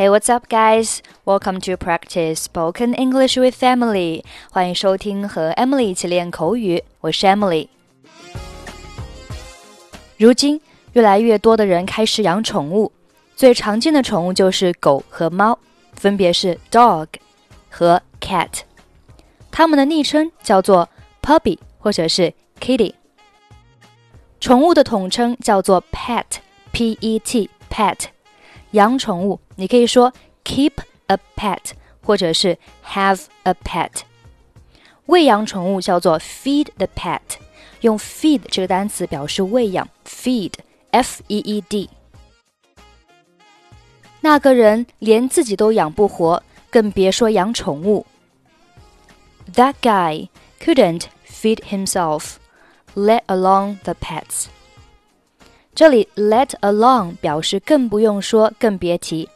[0.00, 1.02] Hey, what's up, guys?
[1.26, 4.24] Welcome to practice spoken English with Emily.
[4.50, 7.68] 欢迎收听和 Emily 一起练口语，我是 Emily。
[10.16, 10.62] 如今，
[10.94, 12.90] 越来越多的人开始养宠物，
[13.36, 15.58] 最常见的宠物就是狗和猫，
[15.92, 17.08] 分别是 dog
[17.68, 18.60] 和 cat。
[19.50, 20.88] 它们的昵称叫做
[21.20, 22.94] puppy 或者是 kitty。
[24.40, 27.98] 宠物的统称叫做 pet，p-e-t，pet。
[28.71, 30.11] 养宠物，你可以说
[30.43, 30.73] keep
[31.07, 31.71] a pet，
[32.03, 33.91] 或者是 have a pet。
[35.05, 37.21] 喂养宠物叫做 feed the pet，
[37.81, 41.89] 用 feed 这个单词表示喂养，feed，f e e d。
[44.21, 48.05] 那个人连自己都养不活，更别说养宠物。
[49.53, 50.29] That guy
[50.59, 52.37] couldn't feed himself,
[52.95, 54.45] let alone the pets.
[55.79, 59.29] 这里 let alone 表示更不用说，更别提。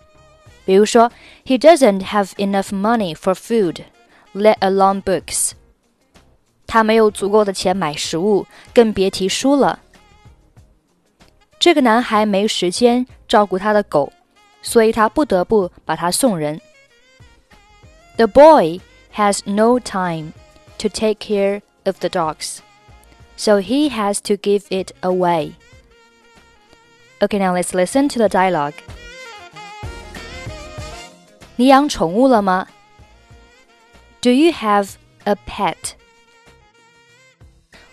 [0.65, 1.11] 比如说，
[1.45, 3.83] He doesn't have enough money for food,
[4.33, 5.51] let alone books。
[6.67, 9.79] 他没有足够的钱买食物，更别提书了。
[11.59, 14.13] 这个男孩没时间照顾他的狗，
[14.61, 16.61] 所以他不得不把它送人。
[18.17, 18.79] The boy
[19.15, 20.33] has no time
[20.77, 22.59] to take care of the dogs,
[23.35, 25.53] so he has to give it away.
[27.19, 28.73] Okay, now let's listen to the dialogue.
[31.57, 32.67] 你养宠物了吗？
[34.21, 34.93] Do you have
[35.25, 35.75] a pet?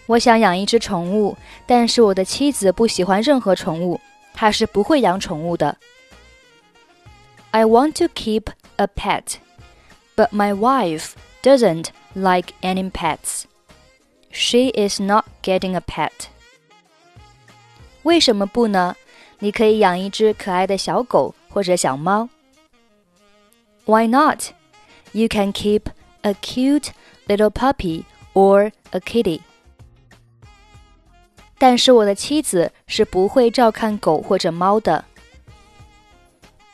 [0.06, 4.00] 我想养一只宠物，但是我的妻子不喜欢任何宠物，
[4.32, 5.76] 她是不会养宠物的。
[7.50, 8.44] I want to keep
[8.76, 9.38] a pet,
[10.14, 13.44] but my wife doesn't like any pets.
[14.30, 16.28] She is not getting a pet.
[18.02, 18.94] 为什么不呢？
[19.40, 22.28] 你可以养一只可爱的小狗或者小猫。
[23.84, 24.50] Why not?
[25.12, 25.82] You can keep
[26.22, 26.90] a cute
[27.26, 29.40] little puppy or a kitty.
[31.58, 35.04] 但是我的妻子是不会照看狗或者猫的。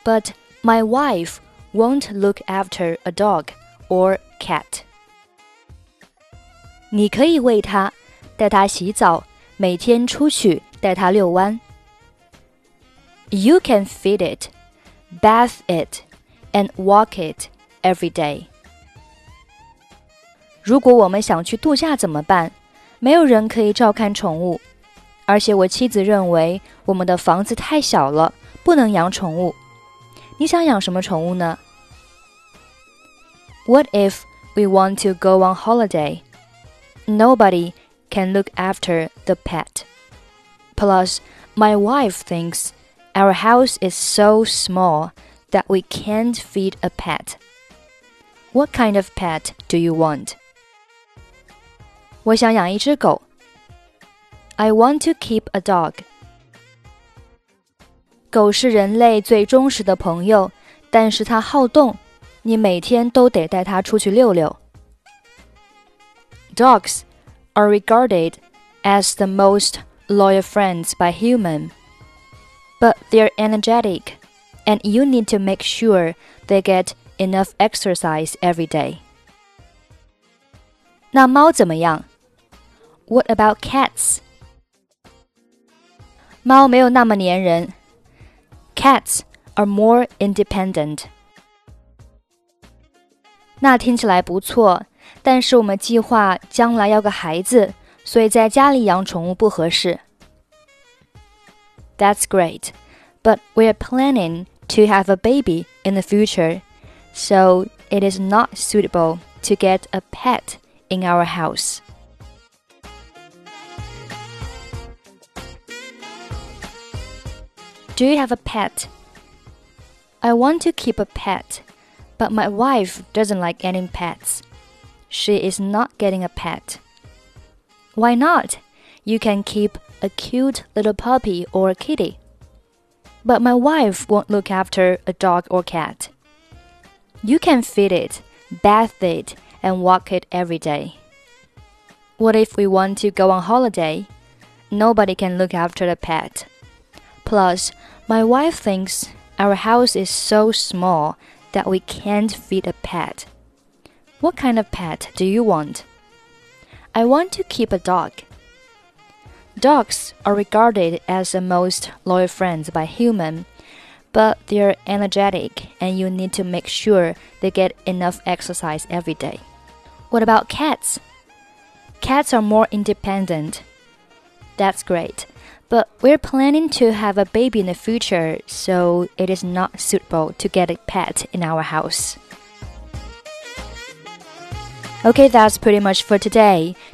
[0.03, 1.37] But my wife
[1.73, 3.45] won't look after a dog
[3.87, 4.81] or cat.
[6.89, 7.93] 你可以喂它，
[8.35, 9.23] 带它洗澡，
[9.55, 11.59] 每天出去带它遛弯。
[13.29, 14.49] you can feed it,
[15.21, 16.01] bath it,
[16.51, 17.47] and walk it
[17.81, 18.47] every day.
[20.61, 22.51] 如果我们想去度假怎么办？
[22.99, 24.61] 没有人可以照看宠物，
[25.25, 29.53] 而且我妻子认为我们的房子太小了，不能养宠物。
[30.37, 31.59] 你想养什么宠物呢？
[33.65, 34.21] What if
[34.55, 36.21] we want to go on holiday?
[37.05, 37.73] Nobody
[38.09, 39.83] can look after the pet.
[40.75, 41.17] Plus,
[41.55, 42.69] my wife thinks
[43.17, 45.11] our house is so small
[45.51, 47.37] that we can't feed a pet.
[48.51, 50.33] What kind of pet do you want?
[52.23, 53.21] 我想养一只狗。
[54.55, 55.93] I want to keep a dog.
[58.29, 60.51] 狗是人类最忠实的朋友，
[60.89, 61.97] 但是它好动，
[62.41, 64.55] 你每天都得带它出去溜溜。
[66.55, 67.01] Dogs
[67.53, 68.33] are regarded
[68.83, 71.71] as the most loyal friends by humans
[72.79, 74.13] but they're energetic,
[74.65, 76.15] and you need to make sure
[76.47, 78.97] they get enough exercise every day.
[81.11, 82.03] 那猫怎么样？
[83.07, 84.17] What about cats?
[86.41, 87.73] 猫没有那么粘人。
[88.75, 89.21] Cats
[89.53, 91.03] are more independent.
[93.59, 94.85] 那听起来不错，
[95.21, 97.73] 但是我们计划将来要个孩子，
[98.03, 99.99] 所以在家里养宠物不合适。
[101.98, 102.72] That's great.
[103.22, 106.62] But we're planning to have a baby in the future,
[107.12, 111.82] so it is not suitable to get a pet in our house.
[117.96, 118.88] Do you have a pet?
[120.22, 121.62] I want to keep a pet,
[122.16, 124.42] but my wife doesn't like any pets.
[125.08, 126.78] She is not getting a pet.
[127.94, 128.58] Why not?
[129.04, 132.18] You can keep a cute little puppy or a kitty.
[133.24, 136.08] But my wife won't look after a dog or cat.
[137.22, 138.22] You can feed it,
[138.62, 140.96] bath it, and walk it every day.
[142.16, 144.06] What if we want to go on holiday?
[144.70, 146.46] Nobody can look after the pet.
[147.24, 147.72] Plus,
[148.08, 149.08] my wife thinks
[149.38, 151.16] our house is so small
[151.52, 153.26] that we can't feed a pet.
[154.20, 155.84] What kind of pet do you want?
[156.94, 158.12] I want to keep a dog.
[159.58, 163.44] Dogs are regarded as the most loyal friends by humans,
[164.12, 169.40] but they're energetic and you need to make sure they get enough exercise every day.
[170.10, 171.00] What about cats?
[172.00, 173.62] Cats are more independent.
[174.56, 175.26] That's great.
[175.68, 180.34] But we're planning to have a baby in the future, so it is not suitable
[180.38, 182.16] to get a pet in our house.
[185.04, 186.74] Okay, that's pretty much for today.